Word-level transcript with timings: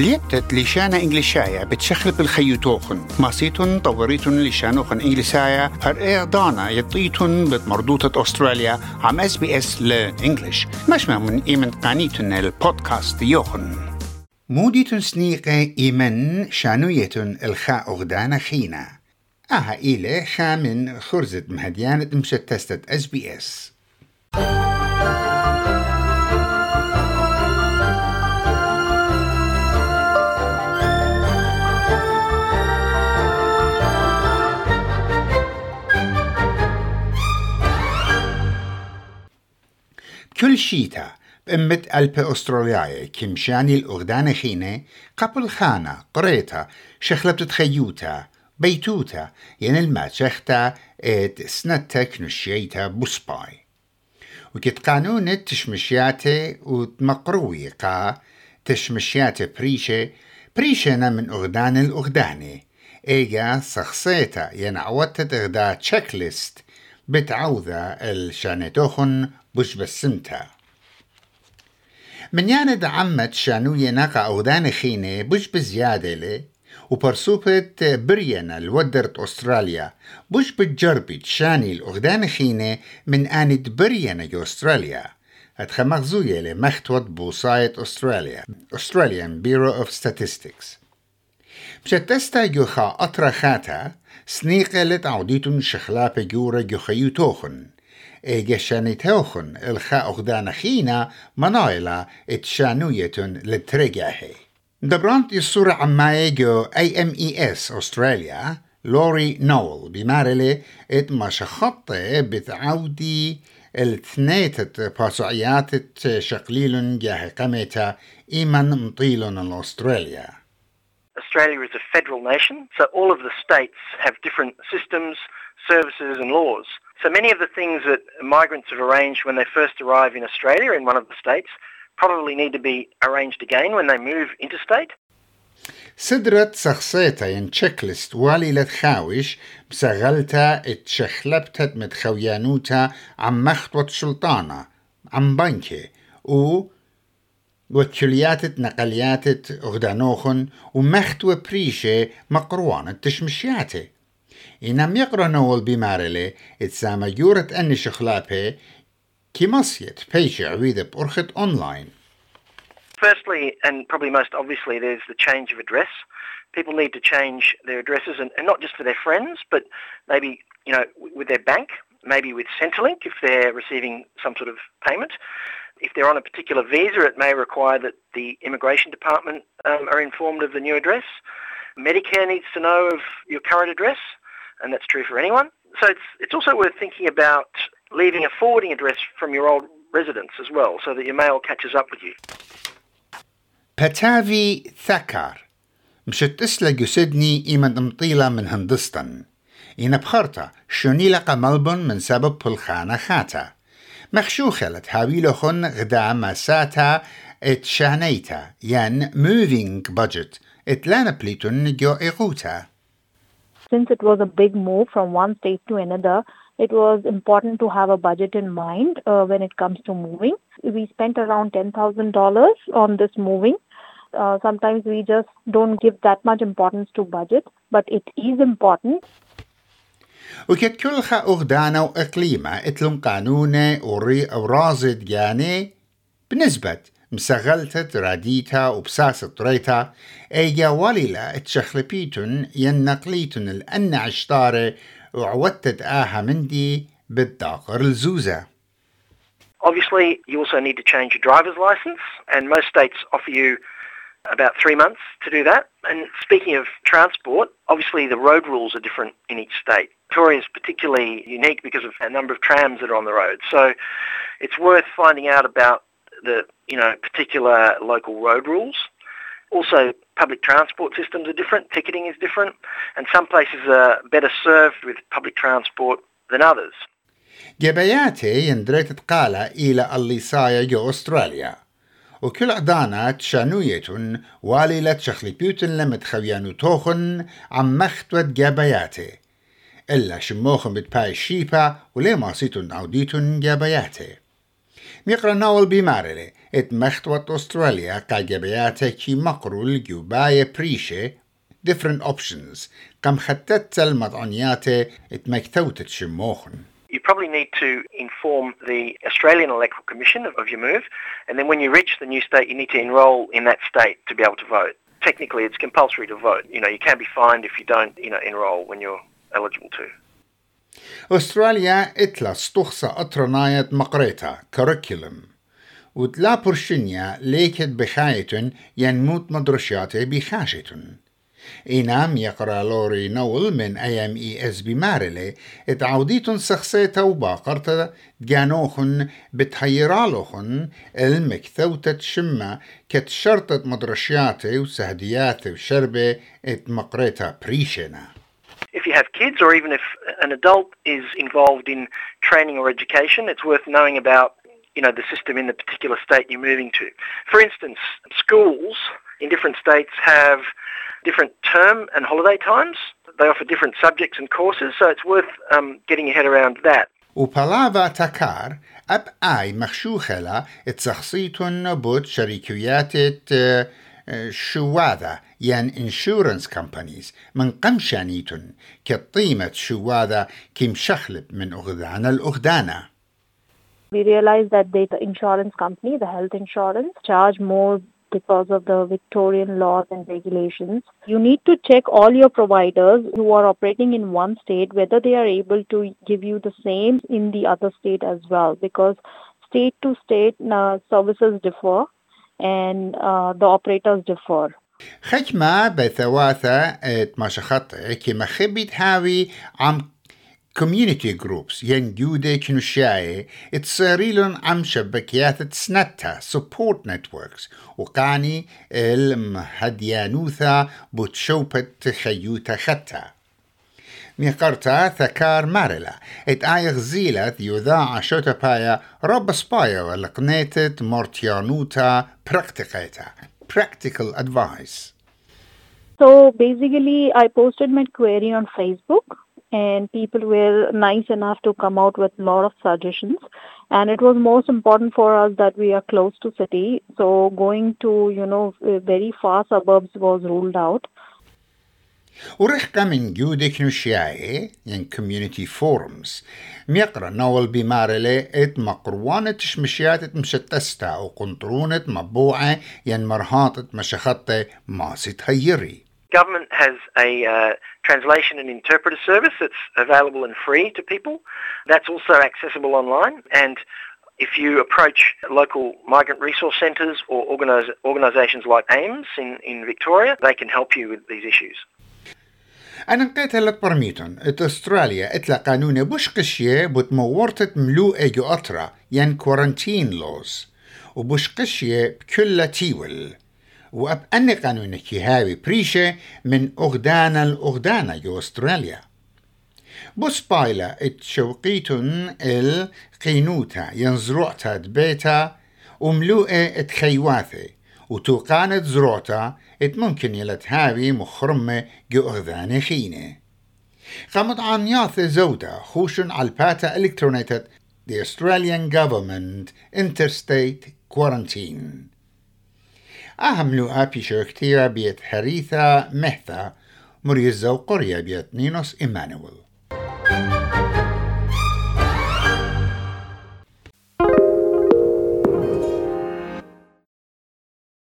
ليبتت 0.00 0.54
لشانا 0.54 0.96
إنجليشايا 0.96 1.64
بتشخلب 1.64 2.20
الخيوتوخن 2.20 3.06
ماسيتون 3.18 3.78
طوريتون 3.78 4.44
لشانوخن 4.44 5.00
إنجليسايا. 5.00 5.70
هر 5.82 6.24
دانا 6.24 6.70
يطيتون 6.70 7.44
بمردوطة 7.44 8.22
أستراليا. 8.22 8.80
عم 9.00 9.20
اس 9.20 9.36
بي 9.36 9.58
اس 9.58 9.82
لإنجليش 9.82 10.66
مش 10.88 11.08
من 11.08 11.42
إيمن 11.42 11.70
قانيتون 11.70 12.32
البودكاست 12.32 13.22
يوخن. 13.22 13.76
موديتون 14.48 15.00
سنيقة 15.00 15.74
إيمن 15.78 16.50
شانويتون 16.50 17.38
الخاء 17.42 17.90
أغدانا 17.90 18.38
خينا. 18.38 18.88
أها 19.52 19.74
إيلي 19.74 20.26
خامن 20.36 21.00
خرزت 21.00 21.44
مهديانة 21.48 22.08
مشتستة 22.12 22.94
اس 22.94 23.06
بي 23.06 23.36
اس 23.36 23.72
كل 40.60 40.66
شيتا 40.66 41.12
بأمت 41.46 41.94
ألب 41.94 42.18
أسترالياي 42.18 43.06
كمشاني 43.06 43.74
الأغدان 43.74 44.34
خينة 44.34 44.82
قبل 45.16 45.48
خانة 45.48 45.98
قريتا 46.14 46.68
شخلبت 47.00 47.42
تخيوتا 47.42 48.26
بيتوتا 48.58 49.30
ين 49.60 49.76
المات 49.76 50.12
شختا 50.12 50.74
ات 51.00 51.46
سنتا 51.46 52.02
كنشيتا 52.04 52.86
بوسباي 52.86 53.66
وكت 54.54 54.78
قانون 54.78 55.44
تشمشياتي 55.44 56.56
وتمقروي 56.62 57.68
قا 57.68 58.20
تشمشياتي 58.64 59.46
بريشة 59.46 60.10
بريشة 60.56 60.96
من 60.96 61.30
أغدان 61.30 61.76
الأغداني 61.76 62.66
إيجا 63.08 63.60
سخصيتا 63.60 64.50
ين 64.54 64.76
عودت 64.76 65.34
إغدا 65.34 65.74
تشيك 65.74 66.14
ليست 66.14 66.58
بتعوذا 67.10 67.98
الشانتوخن 68.00 69.30
بش 69.54 69.74
بسمتا. 69.74 70.46
من 72.32 72.48
ياند 72.48 72.84
عمت 72.84 73.34
شانو 73.34 73.74
يناقا 73.74 74.20
أودان 74.20 74.70
خينة 74.70 75.22
بش 75.22 75.48
بزيادة 75.48 76.14
لي 76.14 76.44
وبرسوبت 76.90 77.84
برينا 77.84 78.58
الودرت 78.58 79.18
أستراليا 79.18 79.92
بش 80.30 80.52
بتجربت 80.52 81.26
شاني 81.26 81.72
الأغدان 81.72 82.26
خينة 82.26 82.78
من 83.06 83.26
آند 83.26 83.68
برينا 83.68 84.24
جو 84.24 84.42
أستراليا 84.42 85.04
أتخمغزوية 85.58 86.40
لمختوط 86.40 87.02
بوصاية 87.02 87.72
أستراليا 87.76 88.44
Australian 88.74 89.42
Bureau 89.42 89.84
of 89.84 89.90
Statistics. 89.90 90.79
بشتستا 91.84 92.46
جوخا 92.46 92.96
أطرا 93.00 93.30
خاتا 93.30 93.92
سنيقة 94.26 94.82
لتعوديتون 94.82 95.60
شخلاب 95.60 96.14
جورا 96.18 96.60
جوخيو 96.60 97.08
توخن 97.08 97.66
إيجشاني 98.26 98.94
توخن 98.94 99.54
الخا 99.56 99.96
أغدان 99.96 100.52
خينا 100.52 101.10
منايلا 101.36 102.06
اتشانويتون 102.30 103.32
لترجاهي 103.32 104.32
دبرانت 104.82 105.32
الصورة 105.32 105.72
عما 105.72 106.26
يجو 106.26 106.62
أي 106.62 107.02
أم 107.02 107.12
إي 107.18 107.52
إس 107.52 107.72
أستراليا 107.72 108.56
لوري 108.84 109.38
نول 109.40 109.90
بمارلي 109.92 110.62
ات 110.90 111.12
ما 111.12 111.30
شخطه 111.30 112.20
بتعودي 112.20 113.40
التنيت 113.78 114.80
باسعيات 114.80 115.70
شقليل 116.18 116.98
جاه 116.98 117.28
قميتا 117.28 117.96
ايمن 118.32 118.70
مطيل 118.70 119.38
الاستراليا 119.38 120.39
Australia 121.17 121.61
is 121.61 121.69
a 121.73 121.79
federal 121.93 122.21
nation, 122.21 122.67
so 122.77 122.85
all 122.93 123.11
of 123.11 123.19
the 123.19 123.31
states 123.43 123.79
have 123.99 124.15
different 124.21 124.55
systems, 124.71 125.17
services, 125.69 126.17
and 126.21 126.31
laws. 126.31 126.65
So 127.03 127.09
many 127.09 127.31
of 127.31 127.39
the 127.39 127.47
things 127.47 127.83
that 127.85 128.01
migrants 128.21 128.69
have 128.71 128.79
arranged 128.79 129.21
when 129.25 129.35
they 129.35 129.45
first 129.53 129.81
arrive 129.81 130.15
in 130.15 130.23
Australia 130.23 130.73
in 130.73 130.85
one 130.85 130.97
of 130.97 131.07
the 131.07 131.15
states 131.19 131.49
probably 131.97 132.35
need 132.35 132.53
to 132.53 132.59
be 132.59 132.89
arranged 133.07 133.41
again 133.41 133.73
when 133.73 133.87
they 133.87 133.97
move 133.97 134.29
interstate. 134.39 134.91
سدرت 135.97 136.55
سخصيتا 136.55 137.27
ين 137.27 137.51
تشيكلست 137.51 138.15
والي 138.15 138.51
لتخاوش 138.51 139.37
بسغلتا 139.71 140.61
اتشخلبتت 140.65 141.73
متخويانوتا 141.75 142.91
عم 143.19 143.43
مخطوط 143.43 143.89
سلطانة 143.89 144.67
عم 145.13 145.35
بنكي 145.35 145.89
و 146.23 146.63
Firstly, 162.98 163.54
and 163.62 163.86
probably 163.86 164.10
most 164.10 164.34
obviously, 164.34 164.80
there's 164.80 165.02
the 165.06 165.14
change 165.16 165.52
of 165.52 165.60
address. 165.60 165.88
People 166.52 166.74
need 166.74 166.92
to 166.94 167.00
change 167.00 167.54
their 167.64 167.78
addresses, 167.78 168.16
and, 168.18 168.32
and 168.36 168.46
not 168.48 168.60
just 168.60 168.74
for 168.76 168.82
their 168.82 168.96
friends, 169.00 169.38
but 169.48 169.62
maybe 170.08 170.40
you 170.66 170.72
know 170.72 170.84
with 171.14 171.28
their 171.28 171.38
bank, 171.38 171.68
maybe 172.04 172.32
with 172.32 172.46
Centrelink 172.60 173.06
if 173.06 173.12
they're 173.22 173.52
receiving 173.52 174.06
some 174.20 174.34
sort 174.36 174.48
of 174.48 174.56
payment 174.86 175.12
If 175.81 175.91
they're 175.93 176.09
on 176.09 176.17
a 176.17 176.21
particular 176.21 176.63
visa, 176.63 177.01
it 177.05 177.17
may 177.17 177.33
require 177.33 177.79
that 177.79 177.95
the 178.13 178.37
immigration 178.41 178.91
department 178.91 179.43
um, 179.65 179.87
are 179.91 180.01
informed 180.01 180.41
of 180.43 180.53
the 180.53 180.59
new 180.59 180.75
address. 180.75 181.03
Medicare 181.77 182.27
needs 182.27 182.45
to 182.53 182.59
know 182.59 182.89
of 182.93 183.01
your 183.27 183.41
current 183.41 183.69
address, 183.69 183.97
and 184.61 184.71
that's 184.71 184.87
true 184.87 185.03
for 185.03 185.19
anyone. 185.19 185.49
So 185.81 185.87
it's, 185.87 186.07
it's 186.19 186.33
also 186.33 186.55
worth 186.55 186.75
thinking 186.79 187.07
about 187.07 187.49
leaving 187.91 188.23
a 188.25 188.29
forwarding 188.39 188.71
address 188.71 188.97
from 189.19 189.33
your 189.33 189.49
old 189.49 189.65
residence 189.93 190.31
as 190.39 190.49
well, 190.57 190.77
so 190.83 190.93
that 190.93 191.05
your 191.05 191.15
mail 191.15 191.39
catches 191.39 191.75
up 191.75 191.87
with 191.91 192.01
you. 192.03 192.13
بتافي 193.81 194.63
ثكر 194.77 195.45
مشت 196.07 196.41
اسلا 196.41 196.85
سيدني 196.85 197.43
إيمن 197.47 197.87
مطيلة 197.87 198.29
من 198.29 198.47
هندستان 198.47 199.25
إن 199.79 199.97
بخرطة 199.97 200.51
شوني 200.69 201.09
لقى 201.09 201.37
ملبون 201.37 201.87
من 201.87 201.99
سبب 201.99 202.39
بلخانة 202.45 202.97
خاتا 202.97 203.53
مخشوخلت 204.13 204.95
هاويلوخن 204.95 205.65
غدا 205.65 206.13
مساتا 206.13 207.01
ات 207.43 207.65
شانيتا 207.65 208.39
ين 208.63 209.05
moving 209.11 209.93
budget 209.99 210.39
ات 210.67 210.87
لانا 210.87 211.11
بليتون 211.11 211.75
جو 211.75 211.91
إغوتا 211.91 212.65
Since 213.73 213.89
it 213.89 214.03
was 214.03 214.19
a 214.19 214.25
big 214.25 214.53
move 214.55 214.87
from 214.93 215.11
one 215.11 215.35
state 215.37 215.61
to 215.67 215.75
another, 215.77 216.23
it 216.57 216.71
was 216.71 217.01
important 217.03 217.59
to 217.59 217.67
have 217.69 217.89
a 217.89 217.97
budget 217.97 218.35
in 218.35 218.49
mind 218.51 219.01
uh, 219.05 219.25
when 219.25 219.41
it 219.41 219.57
comes 219.57 219.79
to 219.85 219.93
moving. 219.93 220.35
We 220.63 220.87
spent 220.87 221.17
around 221.17 221.53
$10,000 221.53 222.53
on 222.73 222.97
this 222.97 223.11
moving. 223.17 223.57
Uh, 224.13 224.39
sometimes 224.41 224.85
we 224.85 225.03
just 225.05 225.27
don't 225.49 225.81
give 225.81 225.99
that 226.01 226.23
much 226.23 226.41
importance 226.41 226.89
to 226.95 227.03
budget, 227.03 227.45
but 227.71 227.83
it 227.87 228.03
is 228.15 228.39
important. 228.39 229.03
وكت 230.48 230.76
كلها 230.76 231.22
أغدانا 231.26 231.80
وإقليمة 231.80 232.50
اتلم 232.50 233.00
قانونة 233.00 233.80
وري 233.82 234.24
أو 234.24 234.46
رازد 234.46 235.04
جاني 235.04 235.74
بنسبة 236.30 236.78
مسغلتت 237.12 237.96
راديتا 237.96 238.68
وبساسة 238.68 239.34
ريتا 239.40 239.92
ايجا 240.34 240.68
وليلا 240.68 241.36
اتشخلبيتن 241.36 242.48
ينقليتن 242.56 243.48
الأن 243.48 243.94
عشتارة 243.94 244.74
وعودتت 245.14 245.82
آها 245.82 246.22
مندي 246.22 246.86
بالداقر 247.08 247.80
الزوزة 247.80 248.46
Obviously, 249.62 250.20
you 250.26 250.38
also 250.38 250.58
need 250.58 250.78
to 250.78 250.82
change 250.82 251.12
your 251.14 251.20
driver's 251.20 251.58
license, 251.58 252.00
and 252.32 252.48
most 252.48 252.66
states 252.68 252.96
offer 253.12 253.30
you 253.30 253.58
about 254.30 254.52
three 254.62 254.74
months 254.74 255.00
to 255.22 255.30
do 255.30 255.44
that. 255.44 255.68
And 255.84 256.06
speaking 256.22 256.54
of 256.56 256.66
transport, 256.84 257.50
obviously 257.68 258.06
the 258.06 258.16
road 258.16 258.46
rules 258.46 258.74
are 258.74 258.80
different 258.80 259.14
in 259.28 259.38
each 259.38 259.52
state. 259.60 259.90
Victoria 260.09 260.39
is 260.39 260.45
particularly 260.53 261.23
unique 261.27 261.61
because 261.63 261.83
of 261.83 261.93
a 261.99 262.09
number 262.09 262.33
of 262.33 262.41
trams 262.41 262.79
that 262.81 262.89
are 262.89 262.95
on 262.95 263.05
the 263.05 263.13
road. 263.13 263.39
So 263.51 263.73
it's 264.39 264.57
worth 264.57 264.85
finding 264.95 265.27
out 265.27 265.45
about 265.45 265.83
the 266.23 266.45
you 266.67 266.77
know 266.77 266.95
particular 267.01 267.75
local 267.81 268.21
road 268.21 268.47
rules. 268.47 268.75
Also, 269.51 269.93
public 270.15 270.41
transport 270.41 270.95
systems 270.95 271.27
are 271.27 271.33
different. 271.33 271.71
Ticketing 271.71 272.05
is 272.07 272.15
different, 272.19 272.55
and 272.95 273.05
some 273.13 273.27
places 273.27 273.61
are 273.67 274.01
better 274.11 274.31
served 274.43 274.81
with 274.83 274.97
public 275.11 275.35
transport 275.35 275.99
than 276.31 276.41
others. 276.41 276.73
جبياتي 277.61 278.47
يندريت 278.49 278.91
تقالة 278.91 279.45
إلى 279.45 279.89
الليصايا 279.95 280.63
جو 280.63 280.89
أستراليا 280.89 281.55
وكل 282.21 282.51
عدانات 282.51 283.21
شانويتون 283.21 284.23
واليلة 284.43 284.97
شخلبيوتن 284.97 285.77
لمت 285.77 286.03
خويانو 286.03 286.51
توخن 286.51 287.25
عم 287.51 287.77
مختوت 287.77 288.25
جابياتي 288.25 289.18
إلا 289.89 290.19
شموخن 290.19 290.73
بتباي 290.73 291.15
شيبا 291.15 291.75
ولي 291.95 292.15
ماسيتون 292.15 292.71
عوديتون 292.71 293.39
جابياتي 293.39 294.15
ميقرا 295.07 295.33
ناول 295.33 295.65
بمارلي 295.65 296.33
ات 296.55 296.73
مختوت 296.73 297.31
أستراليا 297.31 297.99
قاجبياتا 297.99 298.89
كي 298.89 299.15
مقرو 299.15 299.63
الجوباية 299.63 300.53
بريشة 300.57 301.11
different 301.69 302.03
options 302.03 302.59
كم 303.03 303.17
خطت 303.17 303.79
المضعنياتي 303.79 304.81
ات 305.11 305.29
مكتوتت 305.29 305.87
شموخن 305.87 306.51
you 306.95 307.01
probably 307.01 307.27
need 307.27 307.49
to 307.59 307.83
inform 308.05 308.55
the 308.65 308.97
Australian 309.05 309.49
Electoral 309.49 309.83
Commission 309.83 310.25
of, 310.25 310.33
of, 310.37 310.47
your 310.47 310.61
move, 310.69 310.83
and 311.27 311.37
then 311.37 311.47
when 311.49 311.59
you 311.59 311.69
reach 311.69 311.97
the 311.99 312.05
new 312.05 312.21
state, 312.21 312.47
you 312.47 312.55
need 312.55 312.69
to 312.69 312.79
enrol 312.79 313.27
in 313.33 313.43
that 313.49 313.59
state 313.71 313.97
to 314.07 314.15
be 314.15 314.23
able 314.23 314.37
to 314.37 314.45
vote. 314.45 314.75
Technically, 315.01 315.43
it's 315.43 315.57
compulsory 315.57 316.07
to 316.07 316.15
vote. 316.15 316.45
You 316.49 316.61
know, 316.61 316.69
you 316.69 316.79
can 316.79 316.97
be 316.97 317.07
fined 317.19 317.43
if 317.43 317.59
you 317.59 317.65
don't, 317.65 317.93
you 317.97 318.09
know, 318.09 318.21
enrol 318.25 318.65
when 318.65 318.79
you're 318.79 319.01
eligible 319.34 319.70
to. 319.70 319.84
أستراليا 321.12 322.02
إتلا 322.02 322.32
ستخصى 322.32 322.86
أطرناية 322.86 323.68
مقريتا 323.72 324.38
كوريكولم 324.54 325.22
وتلا 325.94 326.34
برشنيا 326.34 327.18
ليكت 327.20 327.68
بخايتن 327.68 328.50
ينموت 328.76 329.32
مدرشاتي 329.32 330.04
بخاشتن 330.04 330.96
إنام 331.70 332.16
يقرأ 332.16 332.62
لوري 332.62 333.08
نول 333.08 333.54
من 333.54 333.76
أي 333.76 334.06
ام 334.06 334.16
اي 334.16 334.48
اس 334.48 334.60
بمارلي 334.60 335.34
اتعوديتن 335.68 336.38
سخسيتا 336.38 337.02
وباقرتا 337.02 337.92
جانوخن 338.20 339.08
بتحيرالوخن 339.32 340.68
المكثوتة 340.98 341.98
شمة 341.98 342.58
كتشرطت 342.88 343.66
مدرشياتي 343.66 344.58
وسهدياتي 344.58 345.50
وشربة 345.50 346.16
اتمقريتا 346.44 347.38
بريشنا 347.42 348.19
If 348.73 348.85
you 348.85 348.93
have 348.93 349.11
kids 349.13 349.41
or 349.41 349.55
even 349.55 349.71
if 349.71 349.81
an 350.21 350.31
adult 350.31 350.73
is 350.83 351.05
involved 351.17 351.69
in 351.69 351.87
training 352.21 352.57
or 352.57 352.69
education, 352.69 353.29
it's 353.29 353.43
worth 353.43 353.61
knowing 353.67 353.97
about 353.97 354.35
you 354.75 354.81
know, 354.81 354.91
the 354.91 355.03
system 355.09 355.37
in 355.37 355.47
the 355.47 355.53
particular 355.53 355.97
state 356.03 356.25
you're 356.29 356.39
moving 356.39 356.71
to. 356.79 356.89
For 357.31 357.39
instance, 357.39 357.77
schools 358.17 358.75
in 359.21 359.29
different 359.29 359.55
states 359.55 359.91
have 360.01 360.39
different 361.05 361.31
term 361.53 361.87
and 361.95 362.05
holiday 362.05 362.37
times. 362.37 362.77
They 363.17 363.27
offer 363.27 363.45
different 363.45 363.75
subjects 363.81 364.17
and 364.19 364.29
courses, 364.29 364.73
so 364.77 364.89
it's 364.89 365.05
worth 365.05 365.31
um, 365.51 365.79
getting 365.87 366.07
your 366.07 366.15
head 366.15 366.25
around 366.25 366.59
that. 366.63 366.89
وبالافا 367.15 367.87
تكار 367.87 368.57
اب 368.89 369.07
اي 369.23 369.53
مخشوخلا 369.53 370.45
اتسخصيتون 370.67 371.75
بوت 371.75 372.05
شركيات 372.05 372.91
شواذا 374.29 375.19
ين 375.41 375.69
انشورنس 375.77 376.47
كمبانيز 376.47 377.13
من 377.35 377.51
قمشانيتون 377.51 378.53
كطيمة 378.85 379.51
شواذا 379.53 380.27
كيم 380.55 380.75
شخلب 380.75 381.25
من 381.33 381.53
أغذان 381.53 382.05
الأغدانة 382.05 382.95
We 383.91 384.03
realized 384.03 384.49
that 384.49 384.71
the 384.73 385.01
insurance 385.01 385.53
company, 385.55 385.97
the 385.97 386.05
health 386.07 386.33
insurance, 386.33 386.93
charge 387.05 387.39
more 387.39 387.79
because 388.11 388.47
of 388.49 388.65
the 388.65 388.85
Victorian 388.85 389.59
laws 389.59 389.87
and 389.91 390.07
regulations. 390.07 390.83
You 391.05 391.19
need 391.19 391.39
to 391.45 391.55
check 391.69 391.87
all 391.87 392.13
your 392.13 392.29
providers 392.29 393.05
who 393.15 393.31
are 393.31 393.45
operating 393.45 393.93
in 393.93 394.11
one 394.11 394.37
state 394.41 394.73
whether 394.73 394.99
they 394.99 395.15
are 395.15 395.25
able 395.25 395.63
to 395.65 395.95
give 396.05 396.23
you 396.23 396.39
the 396.39 396.53
same 396.63 397.01
in 397.09 397.31
the 397.31 397.45
other 397.45 397.71
state 397.79 398.03
as 398.03 398.19
well 398.29 398.55
because 398.55 398.95
state 399.47 399.75
to 399.83 399.95
state 400.03 400.35
uh, 400.51 400.79
services 400.89 401.39
differ 401.43 401.85
And 402.42 402.96
uh, 402.96 403.32
the 403.32 403.46
operators 403.46 404.04
differ. 404.04 404.54
خجمة 405.02 405.68
بثواثة 405.68 406.78
مشخط 407.18 407.74
كما 407.74 408.26
خبت 408.26 408.70
هاوي 408.74 409.28
عم 409.60 409.90
community 410.60 411.12
groups 411.24 411.64
ين 411.64 411.94
جودة 411.94 412.36
كنوشاي 412.36 413.26
تصيريلون 413.62 414.38
عم 414.42 414.64
شبكيات 414.64 415.54
سنتا 415.54 416.20
support 416.20 416.86
networks. 416.88 417.48
وقاني 417.78 418.46
المهديانوثا 418.72 420.68
بتشوبة 420.92 421.66
خيوتا 422.02 422.56
ختا. 422.56 423.19
Mikarta 424.20 424.90
Thakar 424.94 425.46
Marila, 425.46 425.94
et 426.26 426.40
Ayach 426.40 426.74
Zilat 426.74 427.38
Yuda 427.38 427.96
Ashotapaya 427.96 428.82
Robaspaya 429.02 429.96
Laknetet 429.96 430.82
Mortianuta 430.82 432.06
Praktiketa, 432.22 433.12
practical 433.48 434.12
advice. 434.14 434.92
So 435.98 436.32
basically, 436.32 437.10
I 437.14 437.28
posted 437.28 437.70
my 437.70 437.86
query 437.94 438.30
on 438.30 438.46
Facebook 438.58 439.06
and 439.52 439.90
people 439.90 440.20
were 440.20 440.70
nice 440.70 441.06
enough 441.08 441.38
to 441.44 441.54
come 441.54 441.78
out 441.78 441.96
with 441.96 442.12
a 442.18 442.22
lot 442.22 442.44
of 442.44 442.52
suggestions. 442.62 443.16
And 443.70 443.88
it 443.88 444.02
was 444.02 444.16
most 444.16 444.50
important 444.50 444.92
for 444.92 445.16
us 445.16 445.32
that 445.38 445.56
we 445.56 445.72
are 445.72 445.82
close 445.88 446.12
to 446.20 446.34
city. 446.36 446.82
So 446.98 447.32
going 447.36 447.76
to 447.80 448.12
you 448.14 448.26
know 448.26 448.54
very 448.60 449.14
far 449.22 449.46
suburbs 449.48 449.94
was 449.94 450.22
ruled 450.24 450.56
out. 450.56 450.86
ورحقة 452.38 452.84
من 452.84 453.14
جودك 453.14 453.60
نشياعي 453.60 454.50
ين 454.66 454.84
كوميونيتي 454.96 455.46
فورمز 455.46 456.24
ميقرا 456.68 457.10
نول 457.10 457.46
بمارة 457.46 457.96
لي 457.96 458.28
ات 458.34 458.58
مقروانة 458.58 459.36
شمشيات 459.38 460.16
مشتستا 460.16 460.96
وقنطرونة 460.96 461.84
مبوعة 461.86 462.60
ين 462.86 463.06
مرهاطة 463.06 463.66
مشخطة 463.74 464.46
ماسيت 464.68 465.30
هيري 465.30 465.90
government 466.12 466.48
has 466.50 466.76
a 466.98 467.24
uh, 467.24 467.52
translation 467.84 468.38
and 468.40 468.50
interpreter 468.50 468.96
service 469.06 469.36
that's 469.40 469.62
available 469.76 470.24
and 470.24 470.34
free 470.46 470.70
to 470.72 470.82
people. 470.82 471.20
That's 471.66 471.88
also 471.88 472.14
accessible 472.14 472.74
online. 472.74 473.22
And 473.32 473.58
if 474.18 474.36
you 474.36 474.60
approach 474.60 475.14
local 475.30 475.74
migrant 475.86 476.20
resource 476.20 476.56
centres 476.60 476.98
or 477.08 477.24
organisations 477.84 478.44
like 478.44 478.64
AMES 478.70 479.06
in, 479.16 479.38
in 479.44 479.64
Victoria, 479.64 480.16
they 480.22 480.34
can 480.34 480.48
help 480.48 480.76
you 480.76 480.88
with 480.88 481.06
these 481.08 481.24
issues. 481.24 481.56
أنا 482.88 483.04
نقيت 483.04 483.36
لك 483.36 483.62
برميتون 483.62 484.16
إت 484.20 484.42
أستراليا 484.42 485.16
اتلا 485.16 485.36
قانون 485.36 485.84
بوش 485.84 486.08
قشية 486.08 486.66
بتمورتت 486.66 487.56
ملوء 487.56 488.06
جو 488.06 488.24
أطرا. 488.24 488.72
ين 488.92 489.16
كورنتين 489.16 489.90
لوز 489.90 490.48
وبوش 490.96 491.34
قشية 491.34 491.98
بكل 492.00 492.48
تيول. 492.48 493.14
وأب 493.72 494.06
أني 494.14 494.34
قانونك 494.34 494.94
هاوي 494.94 495.34
بريشة 495.34 495.94
من 496.24 496.48
أغدانا 496.58 497.22
الأغدانا 497.22 497.96
جو 497.96 498.18
أستراليا. 498.18 498.80
بوس 499.96 500.20
بايلا 500.20 500.86
اتشوقيتن 500.86 502.14
القينوتا 502.22 503.70
ينزروعتا 503.74 504.56
دبيتا 504.56 505.36
وملوءة 505.80 506.60
اتخيواثي 506.60 507.50
وتوقانت 507.90 508.64
زروعتا 508.64 509.36
ات 509.62 509.78
ممكن 509.78 510.14
يلتهاوي 510.14 510.92
مخرمة 510.92 511.64
جو 511.92 512.08
أغذاني 512.08 512.60
خينة. 512.60 513.16
قامت 514.14 514.40
عن 514.40 514.68
ياث 514.68 515.00
زودا 515.00 515.52
خوشن 515.52 516.10
على 516.10 516.28
الباتا 516.28 516.76
إلكترونيتد 516.76 517.46
the 517.90 518.00
Australian 518.00 518.70
government 518.70 519.52
interstate 519.72 520.72
quarantine. 520.88 521.90
أهم 523.20 523.54
لو 523.54 523.70
أبي 523.70 524.02
شركتيرا 524.02 524.66
بيت 524.66 525.00
حريثة 525.00 525.88
مهثا 525.92 526.56
مريزة 527.04 527.52
وقرية 527.52 528.00
بيت 528.00 528.34
نينوس 528.34 528.76
إيمانويل. 528.82 529.49